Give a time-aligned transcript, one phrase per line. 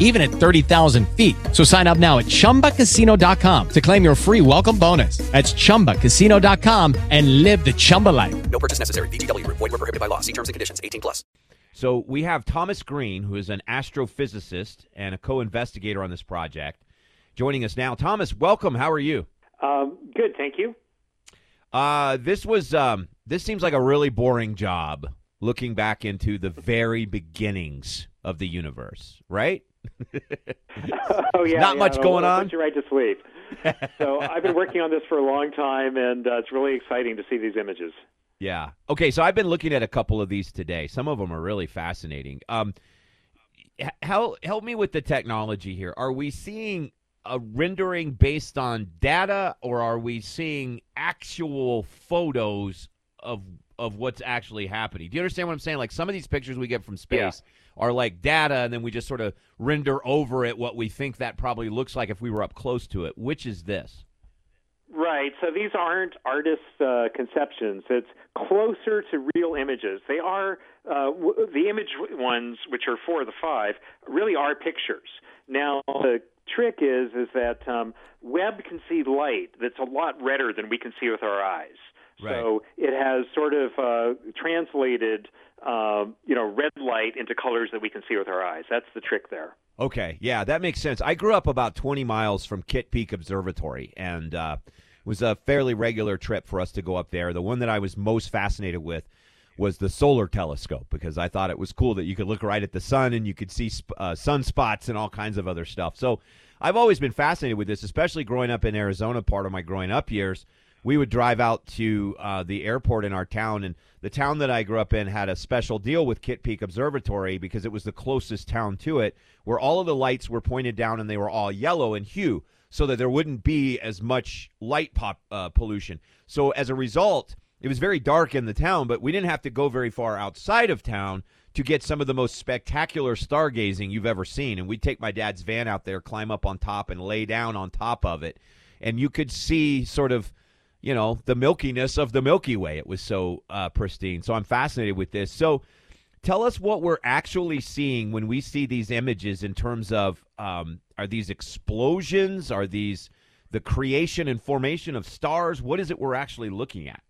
[0.00, 1.36] even at 30,000 feet.
[1.52, 5.18] So sign up now at chumbacasino.com to claim your free welcome bonus.
[5.30, 8.50] That's chumbacasino.com and live the Chumba life.
[8.50, 9.08] No purchase necessary.
[9.08, 9.58] VGW Group.
[9.58, 10.18] Void were prohibited by law.
[10.18, 10.80] See terms and conditions.
[10.82, 11.22] 18 plus.
[11.72, 16.84] So we have Thomas Greene, who is an astrophysicist and a co-investigator on this project,
[17.36, 17.94] joining us now.
[17.94, 18.74] Thomas, welcome.
[18.74, 19.26] How are you?
[19.62, 20.74] Um, good, thank you.
[21.72, 25.06] Uh, this was um, this seems like a really boring job.
[25.40, 29.62] Looking back into the very beginnings of the universe, right?
[31.34, 32.44] oh yeah, Not yeah, much going on?
[32.44, 33.22] Put you right to sleep.
[33.98, 37.16] so I've been working on this for a long time, and uh, it's really exciting
[37.16, 37.92] to see these images.
[38.38, 38.70] Yeah.
[38.88, 39.10] Okay.
[39.10, 40.86] So I've been looking at a couple of these today.
[40.86, 42.40] Some of them are really fascinating.
[42.48, 42.74] Um,
[44.02, 45.94] help help me with the technology here.
[45.96, 46.92] Are we seeing
[47.26, 53.42] a rendering based on data, or are we seeing actual photos of
[53.78, 55.10] of what's actually happening?
[55.10, 55.78] Do you understand what I'm saying?
[55.78, 57.42] Like some of these pictures we get from space
[57.80, 61.16] are like data, and then we just sort of render over it what we think
[61.16, 63.18] that probably looks like if we were up close to it.
[63.18, 64.04] Which is this?
[64.92, 65.32] Right.
[65.40, 67.84] So these aren't artists' uh, conceptions.
[67.90, 70.00] It's closer to real images.
[70.06, 70.58] They are
[70.88, 73.74] uh, w- the image ones, which are four of the five,
[74.06, 75.08] really are pictures.
[75.48, 76.20] Now the
[76.54, 80.78] trick is is that um, Webb can see light that's a lot redder than we
[80.78, 81.78] can see with our eyes.
[82.22, 85.28] So it has sort of uh, translated,
[85.64, 88.64] uh, you know, red light into colors that we can see with our eyes.
[88.70, 89.56] That's the trick there.
[89.78, 91.00] Okay, yeah, that makes sense.
[91.00, 95.36] I grew up about 20 miles from Kitt Peak Observatory, and uh, it was a
[95.46, 97.32] fairly regular trip for us to go up there.
[97.32, 99.08] The one that I was most fascinated with
[99.56, 102.62] was the solar telescope because I thought it was cool that you could look right
[102.62, 105.96] at the sun and you could see uh, sunspots and all kinds of other stuff.
[105.96, 106.20] So
[106.60, 109.20] I've always been fascinated with this, especially growing up in Arizona.
[109.22, 110.46] Part of my growing up years,
[110.82, 114.50] we would drive out to uh, the airport in our town, and the town that
[114.50, 117.84] I grew up in had a special deal with Kitt Peak Observatory because it was
[117.84, 121.16] the closest town to it, where all of the lights were pointed down and they
[121.16, 125.48] were all yellow in hue, so that there wouldn't be as much light pop uh,
[125.48, 126.00] pollution.
[126.26, 129.42] So as a result, it was very dark in the town, but we didn't have
[129.42, 133.90] to go very far outside of town to get some of the most spectacular stargazing
[133.90, 134.58] you've ever seen.
[134.58, 137.56] And we'd take my dad's van out there, climb up on top, and lay down
[137.56, 138.38] on top of it.
[138.80, 140.32] And you could see sort of,
[140.80, 142.78] you know, the milkiness of the Milky Way.
[142.78, 144.22] It was so uh, pristine.
[144.22, 145.30] So I'm fascinated with this.
[145.30, 145.62] So
[146.22, 150.80] tell us what we're actually seeing when we see these images in terms of um,
[150.98, 152.50] are these explosions?
[152.50, 153.10] Are these
[153.50, 155.60] the creation and formation of stars?
[155.60, 157.02] What is it we're actually looking at?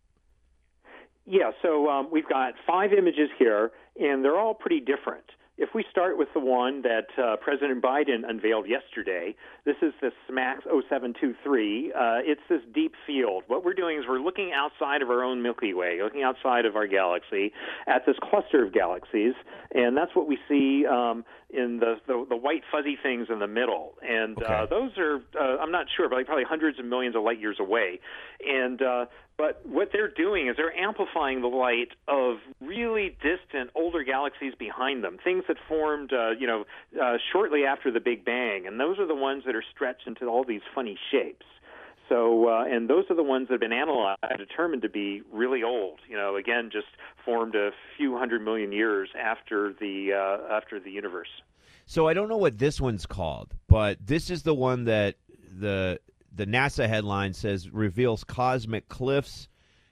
[1.26, 3.70] Yeah, so um, we've got five images here,
[4.00, 5.25] and they're all pretty different.
[5.60, 10.10] If we start with the one that uh, President Biden unveiled yesterday, this is the
[10.26, 11.93] SMACS 0723.
[11.93, 13.44] Uh, it's this deep field.
[13.47, 16.76] What we're doing is we're looking outside of our own Milky Way, looking outside of
[16.76, 17.53] our galaxy
[17.87, 19.34] at this cluster of galaxies,
[19.75, 23.47] and that's what we see um, in the, the the white fuzzy things in the
[23.47, 23.97] middle.
[24.00, 27.22] And uh, those are uh, I'm not sure, but like probably hundreds of millions of
[27.22, 28.00] light years away.
[28.48, 29.06] And uh,
[29.40, 35.02] but what they're doing is they're amplifying the light of really distant, older galaxies behind
[35.02, 36.66] them, things that formed, uh, you know,
[37.02, 40.26] uh, shortly after the Big Bang, and those are the ones that are stretched into
[40.26, 41.46] all these funny shapes.
[42.10, 45.22] So, uh, and those are the ones that have been analyzed, and determined to be
[45.32, 46.00] really old.
[46.06, 46.88] You know, again, just
[47.24, 51.30] formed a few hundred million years after the uh, after the universe.
[51.86, 55.14] So I don't know what this one's called, but this is the one that
[55.58, 55.98] the
[56.34, 59.48] the NASA headline says reveals cosmic cliffs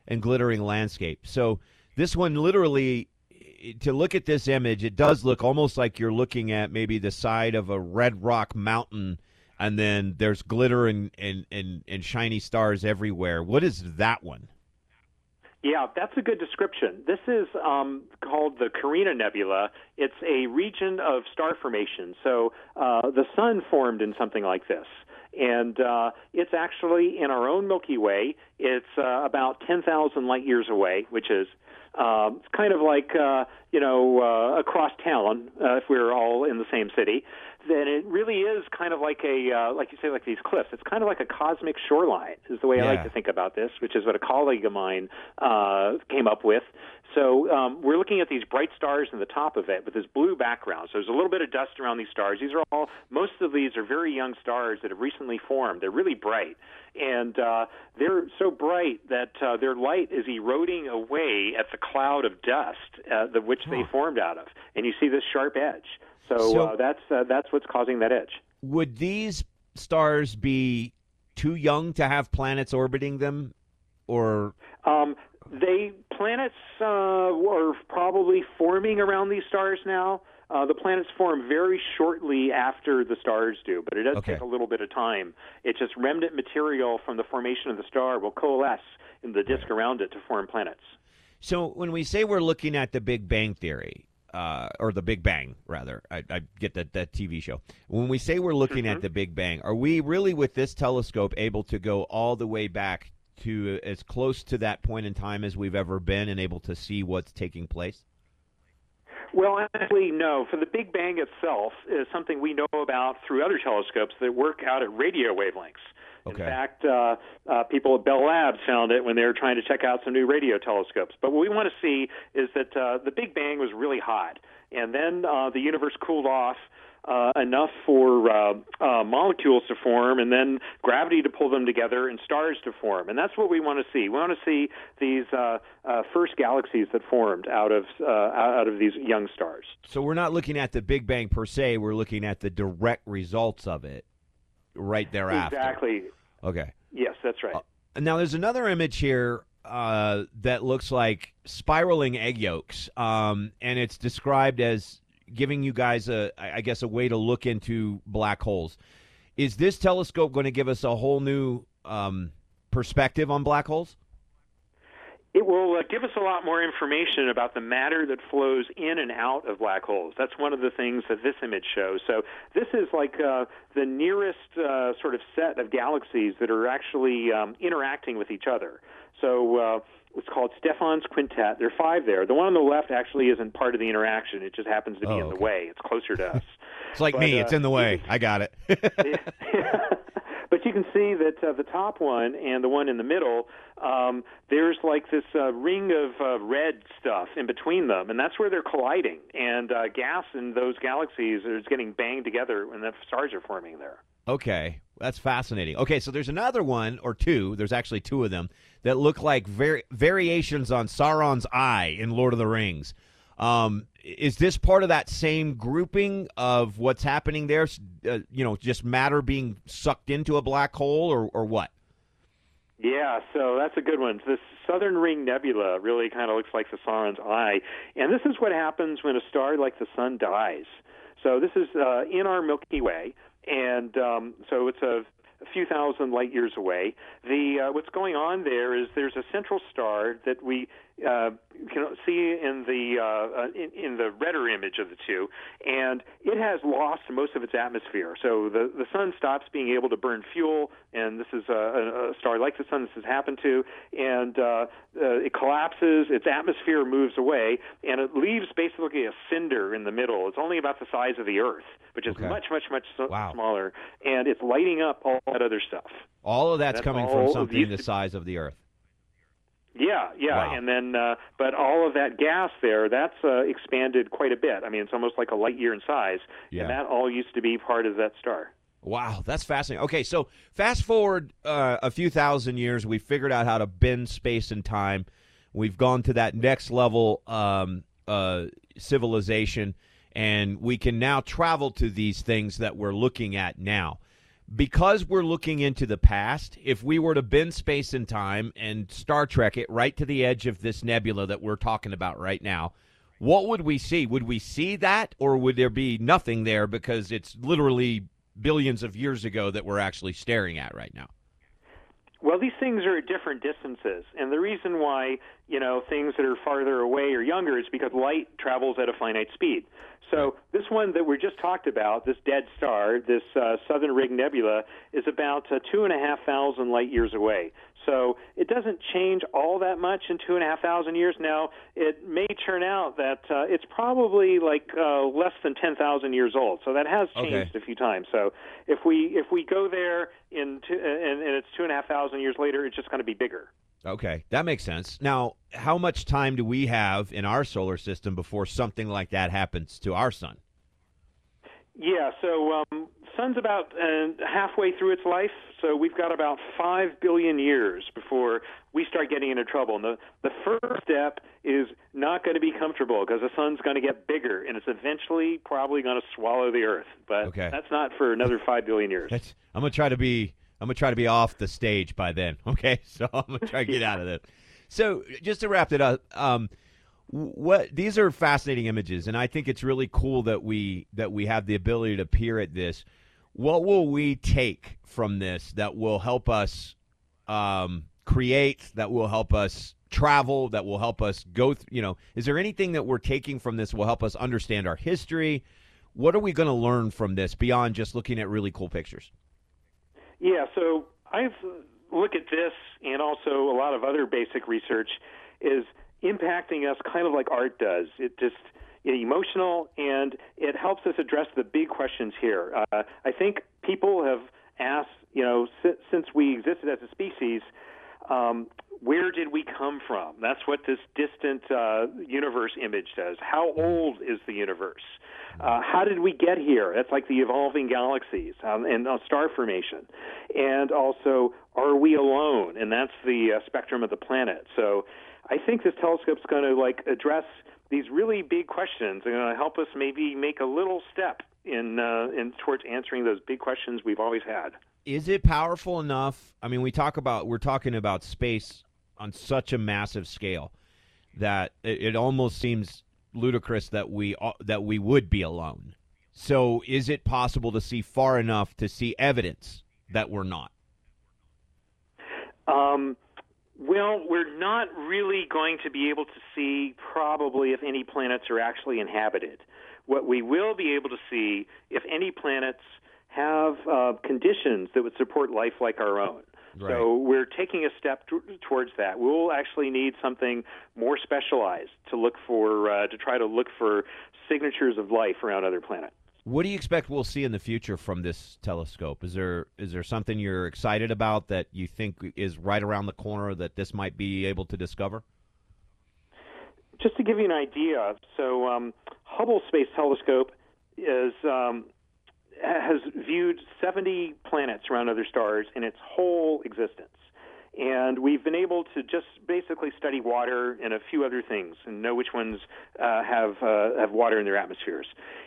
[0.06, 1.20] and glittering landscape.
[1.24, 1.60] So
[1.96, 3.08] this one literally
[3.80, 7.10] to look at this image, it does look almost like you're looking at maybe the
[7.10, 9.18] side of a red rock mountain
[9.58, 13.42] and then there's glitter and, and, and, and shiny stars everywhere.
[13.42, 14.48] What is that one?
[15.62, 17.02] Yeah, that's a good description.
[17.04, 19.70] This is um, called the Carina Nebula.
[19.96, 22.14] It's a region of star formation.
[22.22, 24.86] So uh, the sun formed in something like this.
[25.38, 28.36] And uh, it's actually in our own Milky Way.
[28.58, 31.46] It's uh, about 10,000 light years away, which is
[31.98, 36.12] um, it's kind of like, uh, you know, uh, across town, uh, if we were
[36.12, 37.24] all in the same city.
[37.68, 40.68] Then it really is kind of like a, uh, like you say, like these cliffs.
[40.72, 43.56] It's kind of like a cosmic shoreline, is the way I like to think about
[43.56, 45.08] this, which is what a colleague of mine
[45.38, 46.62] uh, came up with.
[47.14, 50.04] So um, we're looking at these bright stars in the top of it with this
[50.12, 50.88] blue background.
[50.92, 52.38] So there's a little bit of dust around these stars.
[52.40, 55.80] These are all most of these are very young stars that have recently formed.
[55.80, 56.56] They're really bright,
[56.94, 57.66] and uh,
[57.98, 62.78] they're so bright that uh, their light is eroding away at the cloud of dust
[63.12, 64.46] uh, the, which they formed out of,
[64.76, 65.86] and you see this sharp edge.
[66.28, 68.32] So, So- uh, that's uh, that's what's causing that edge.
[68.62, 69.44] Would these
[69.76, 70.92] stars be
[71.36, 73.54] too young to have planets orbiting them,
[74.08, 74.54] or
[74.84, 75.16] Um,
[75.50, 80.22] they planets uh, are probably forming around these stars now.
[80.50, 84.32] Uh, the planets form very shortly after the stars do, but it does Okay.
[84.32, 85.34] take a little bit of time.
[85.62, 88.80] It's just remnant material from the formation of the star will coalesce
[89.22, 90.80] in the disk around it to form planets.
[91.40, 91.68] so?
[91.68, 95.54] When we say we're looking at the Big Bang Theory, uh, or the Big Bang,
[95.66, 97.60] rather, I, I get that that TV show.
[97.88, 98.96] When we say we're looking Mm-hmm.
[98.96, 102.46] at the Big Bang, are we really with this telescope able to go all the
[102.46, 103.10] way back
[103.42, 106.74] to as close to that point in time as we've ever been, and able to
[106.74, 108.04] see what's taking place?
[109.34, 110.46] Well, actually, no.
[110.50, 114.60] For the Big Bang itself is something we know about through other telescopes that work
[114.66, 115.84] out at radio wavelengths.
[116.26, 116.42] Okay.
[116.42, 117.16] In fact, uh,
[117.48, 120.12] uh, people at Bell Labs found it when they were trying to check out some
[120.12, 121.14] new radio telescopes.
[121.20, 124.38] But what we want to see is that uh, the Big Bang was really hot,
[124.72, 126.56] and then uh, the universe cooled off
[127.04, 132.08] uh, enough for uh, uh, molecules to form, and then gravity to pull them together,
[132.08, 133.08] and stars to form.
[133.08, 134.08] And that's what we want to see.
[134.08, 134.68] We want to see
[135.00, 139.64] these uh, uh, first galaxies that formed out of uh, out of these young stars.
[139.86, 141.78] So we're not looking at the Big Bang per se.
[141.78, 144.04] We're looking at the direct results of it
[144.74, 145.56] right thereafter.
[145.56, 146.02] Exactly.
[146.42, 146.72] Okay.
[146.92, 147.56] Yes, that's right.
[147.96, 153.98] Now, there's another image here uh, that looks like spiraling egg yolks, um, and it's
[153.98, 155.00] described as
[155.34, 158.78] giving you guys a, I guess, a way to look into black holes.
[159.36, 162.32] Is this telescope going to give us a whole new um,
[162.70, 163.96] perspective on black holes?
[165.34, 168.98] It will uh, give us a lot more information about the matter that flows in
[168.98, 170.14] and out of black holes.
[170.18, 172.00] That's one of the things that this image shows.
[172.06, 172.22] So
[172.54, 173.44] this is like uh,
[173.74, 178.44] the nearest uh, sort of set of galaxies that are actually um, interacting with each
[178.50, 178.80] other.
[179.20, 179.82] So
[180.18, 181.58] it's called Stephan's quintet.
[181.58, 182.26] There are five there.
[182.26, 184.42] The one on the left actually isn't part of the interaction.
[184.42, 185.66] It just happens to be Oh, in the way.
[185.70, 186.42] It's closer to us.
[186.92, 188.02] It's like But, me; uh, it's in the way.
[188.08, 188.54] I got it.
[190.50, 193.48] but you can see that uh, the top one and the one in the middle,
[193.82, 198.38] um, there's like this uh, ring of uh, red stuff in between them, and that's
[198.38, 199.18] where they're colliding.
[199.34, 203.78] And uh, gas in those galaxies is getting banged together when the stars are forming
[203.78, 203.98] there.
[204.26, 205.76] Okay, that's fascinating.
[205.76, 207.56] Okay, so there's another one or two.
[207.56, 208.50] There's actually two of them
[208.82, 212.94] that look like vari- variations on Sauron's eye in Lord of the Rings.
[213.38, 217.68] Um, is this part of that same grouping of what's happening there?
[218.08, 221.70] Uh, you know, just matter being sucked into a black hole, or or what?
[222.78, 224.20] Yeah, so that's a good one.
[224.26, 227.60] This Southern Ring Nebula really kind of looks like the Sauron's eye,
[227.96, 230.66] and this is what happens when a star like the Sun dies.
[231.22, 233.14] So this is uh, in our Milky Way,
[233.46, 235.02] and um, so it's a,
[235.40, 236.94] a few thousand light years away.
[237.24, 240.68] The uh, what's going on there is there's a central star that we
[241.06, 244.96] uh, you can see in the uh, uh, in, in the redder image of the
[245.06, 245.28] two,
[245.66, 248.14] and it has lost most of its atmosphere.
[248.22, 252.10] So the the sun stops being able to burn fuel, and this is a, a,
[252.10, 253.64] a star like the sun this has happened to,
[253.96, 254.66] and uh, uh,
[255.26, 256.06] it collapses.
[256.10, 260.28] Its atmosphere moves away, and it leaves basically a cinder in the middle.
[260.28, 261.64] It's only about the size of the Earth,
[261.94, 262.28] which is Okay.
[262.28, 263.32] much much much so- Wow.
[263.32, 263.72] smaller,
[264.04, 265.90] and it's lighting up all that other stuff.
[266.24, 268.54] All of that's, That's coming from something the size of the Earth.
[269.78, 270.54] Yeah, yeah, Wow.
[270.56, 274.64] and then uh, but all of that gas there, that's uh, expanded quite a bit.
[274.64, 276.18] I mean, it's almost like a light year in size,
[276.50, 276.62] Yeah.
[276.62, 278.50] and that all used to be part of that star.
[278.82, 279.84] Wow, that's fascinating.
[279.84, 284.08] Okay, so fast forward uh, a few thousand years, we figured out how to bend
[284.08, 285.04] space and time.
[285.52, 288.46] We've gone to that next level um, uh,
[288.78, 289.74] civilization,
[290.12, 293.98] and we can now travel to these things that we're looking at now.
[294.54, 298.90] Because we're looking into the past, if we were to bend space and time and
[298.90, 302.42] Star Trek it right to the edge of this nebula that we're talking about right
[302.42, 302.72] now,
[303.18, 304.06] what would we see?
[304.06, 308.06] Would we see that, or would there be nothing there because it's literally
[308.40, 311.08] billions of years ago that we're actually staring at right now?
[312.20, 316.26] Well, these things are at different distances, and the reason why you know things that
[316.26, 319.64] are farther away or younger is because light travels at a finite speed.
[320.10, 324.16] So this one that we just talked about, this dead star, this uh, Southern Ring
[324.16, 327.52] Nebula, is about uh, two and a half thousand light years away.
[327.86, 328.16] So
[328.48, 331.16] it doesn't change all that much in two and a half thousand years.
[331.20, 336.12] Now it may turn out that uh, it's probably like uh, less than ten thousand
[336.14, 336.60] years old.
[336.64, 337.30] So that has Okay.
[337.30, 338.06] changed a few times.
[338.12, 338.32] So
[338.66, 341.86] if we if we go there in two, and, and it's two and a half
[341.88, 343.50] thousand years later, it's just going to be bigger.
[343.86, 344.98] Okay, that makes sense.
[345.00, 349.30] Now, how much time do we have in our solar system before something like that
[349.30, 350.38] happens to our sun?
[351.80, 355.30] Yeah, so um, sun's about uh, halfway through its life,
[355.62, 358.40] so we've got about five billion years before
[358.72, 359.76] we start getting into trouble.
[359.76, 363.76] And the the first step is not going to be comfortable because the sun's going
[363.76, 366.86] to get bigger, and it's eventually probably going to swallow the Earth.
[367.06, 367.48] But Okay.
[367.52, 369.10] that's not for another five billion years.
[369.10, 370.34] That's, I'm gonna try to be.
[370.60, 372.38] I'm gonna try to be off the stage by then.
[372.48, 374.24] Okay, so I'm gonna try to get out of it.
[374.68, 376.50] So just to wrap it up, um,
[377.08, 381.26] what these are fascinating images, and I think it's really cool that we that we
[381.26, 382.84] have the ability to peer at this.
[383.32, 386.74] What will we take from this that will help us
[387.26, 388.70] um, create?
[388.74, 390.48] That will help us travel?
[390.50, 391.54] That will help us go?
[391.54, 394.66] Th- you know, is there anything that we're taking from this will help us understand
[394.66, 395.44] our history?
[395.94, 399.10] What are we going to learn from this beyond just looking at really cool pictures?
[400.20, 401.32] Yeah, so I've
[402.14, 404.90] at this and also a lot of other basic research
[405.40, 405.64] is
[406.02, 407.86] impacting us kind of like art does.
[407.98, 408.36] It just
[408.84, 412.52] emotional and it helps us address the big questions here.
[412.72, 414.20] Uh, I think people have
[414.58, 417.42] asked, you know, si- since we existed as a species,
[418.08, 418.46] um,
[418.80, 420.14] where did we come from?
[420.22, 423.16] That's what this distant uh, universe image says.
[423.20, 424.82] How old is the universe?
[425.40, 426.72] Uh, how did we get here?
[426.74, 429.86] That's like the evolving galaxies um, and uh, star formation.
[430.34, 432.56] And also, are we alone?
[432.56, 434.46] And that's the uh, spectrum of the planet.
[434.56, 434.84] So
[435.30, 437.24] I think this telescope's going to like address
[437.70, 441.78] these really big questions and going to help us maybe make a little step in,
[441.78, 444.50] uh, in towards answering those big questions we've always had.
[444.86, 446.32] Is it powerful enough?
[446.42, 448.64] I mean, we talk about we're talking about space
[448.96, 450.50] on such a massive scale
[451.16, 455.74] that it, it almost seems ludicrous that we uh, that we would be alone.
[456.12, 460.52] So, is it possible to see far enough to see evidence that we're not?
[462.46, 462.96] Um,
[463.58, 468.38] well, we're not really going to be able to see probably if any planets are
[468.38, 469.40] actually inhabited.
[469.86, 472.60] What we will be able to see if any planets
[473.08, 476.22] have uh, conditions that would support life like our own.
[476.58, 476.72] Right.
[476.72, 478.98] So we're taking a step t- towards that.
[478.98, 480.44] We'll actually need something
[480.76, 483.84] more specialized to look for uh, to try to look for
[484.28, 485.94] signatures of life around other planets.
[486.28, 489.02] What do you expect we'll see in the future from this telescope?
[489.02, 492.92] Is there is there something you're excited about that you think is right around the
[492.92, 495.02] corner that this might be able to discover?
[496.80, 498.72] just to give you an idea, so um,
[499.04, 500.32] Hubble Space Telescope
[500.76, 501.64] is um,
[502.42, 506.88] has viewed 70 planets around other stars in its whole existence.
[507.56, 511.82] And we've been able to just basically study water and a few other things and
[511.82, 512.40] know which ones
[512.80, 514.86] uh, have uh, have water in their atmospheres.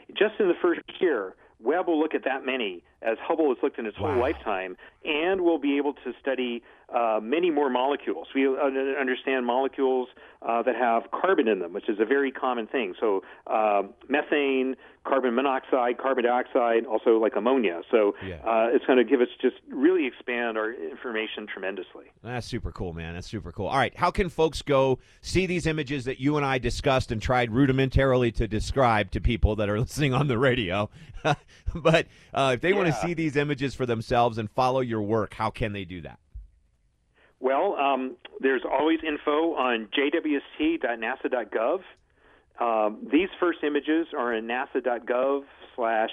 [0.09, 3.79] Just in the first year, Webb will look at that many as Hubble has looked
[3.79, 6.61] in its whole lifetime, and we'll be able to study
[6.93, 8.27] uh, many more molecules.
[8.35, 10.09] We understand molecules
[10.41, 12.93] uh, that have carbon in them, which is a very common thing.
[12.99, 17.81] So uh, methane, carbon monoxide, carbon dioxide, also like ammonia.
[17.89, 18.35] So Yeah.
[18.45, 22.05] uh, it's going to give us just really expand our information tremendously.
[22.23, 23.15] That's super cool, man.
[23.15, 23.67] That's super cool.
[23.67, 27.19] All right, how can folks go see these images that you and I discussed and
[27.19, 30.89] tried rudimentarily to describe to people that are listening on the radio?
[31.75, 35.33] but uh, if they want to see these images for themselves and follow your work,
[35.33, 36.19] how can they do that?
[37.39, 41.81] Well, um, there's always info on jwst.nasa.gov.
[42.59, 45.43] Um, these first images are in nasa.gov
[45.75, 46.11] slash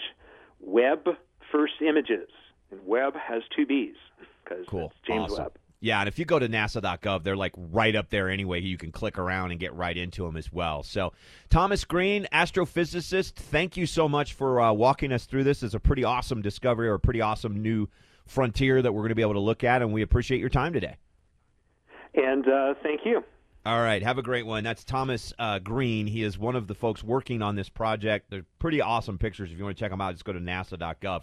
[0.60, 1.08] Webb
[1.52, 2.28] first images.
[2.70, 3.94] And Webb has two B's
[4.44, 4.86] because Cool.
[4.86, 5.44] it's James Awesome.
[5.44, 5.52] Webb.
[5.80, 8.60] Yeah, and if you go to nasa.gov, they're like right up there anyway.
[8.60, 10.82] You can click around and get right into them as well.
[10.82, 11.12] So,
[11.50, 15.62] Thomas Greene, astrophysicist, thank you so much for uh, walking us through this.
[15.62, 17.88] It's a pretty awesome discovery or a pretty awesome new
[18.26, 20.72] frontier that we're going to be able to look at, and we appreciate your time
[20.72, 20.96] today.
[22.14, 23.22] And uh, thank you.
[23.64, 24.64] All right, have a great one.
[24.64, 26.06] That's Thomas uh, Greene.
[26.06, 28.30] He is one of the folks working on this project.
[28.30, 29.52] They're pretty awesome pictures.
[29.52, 31.22] If you want to check them out, just go to nasa.gov.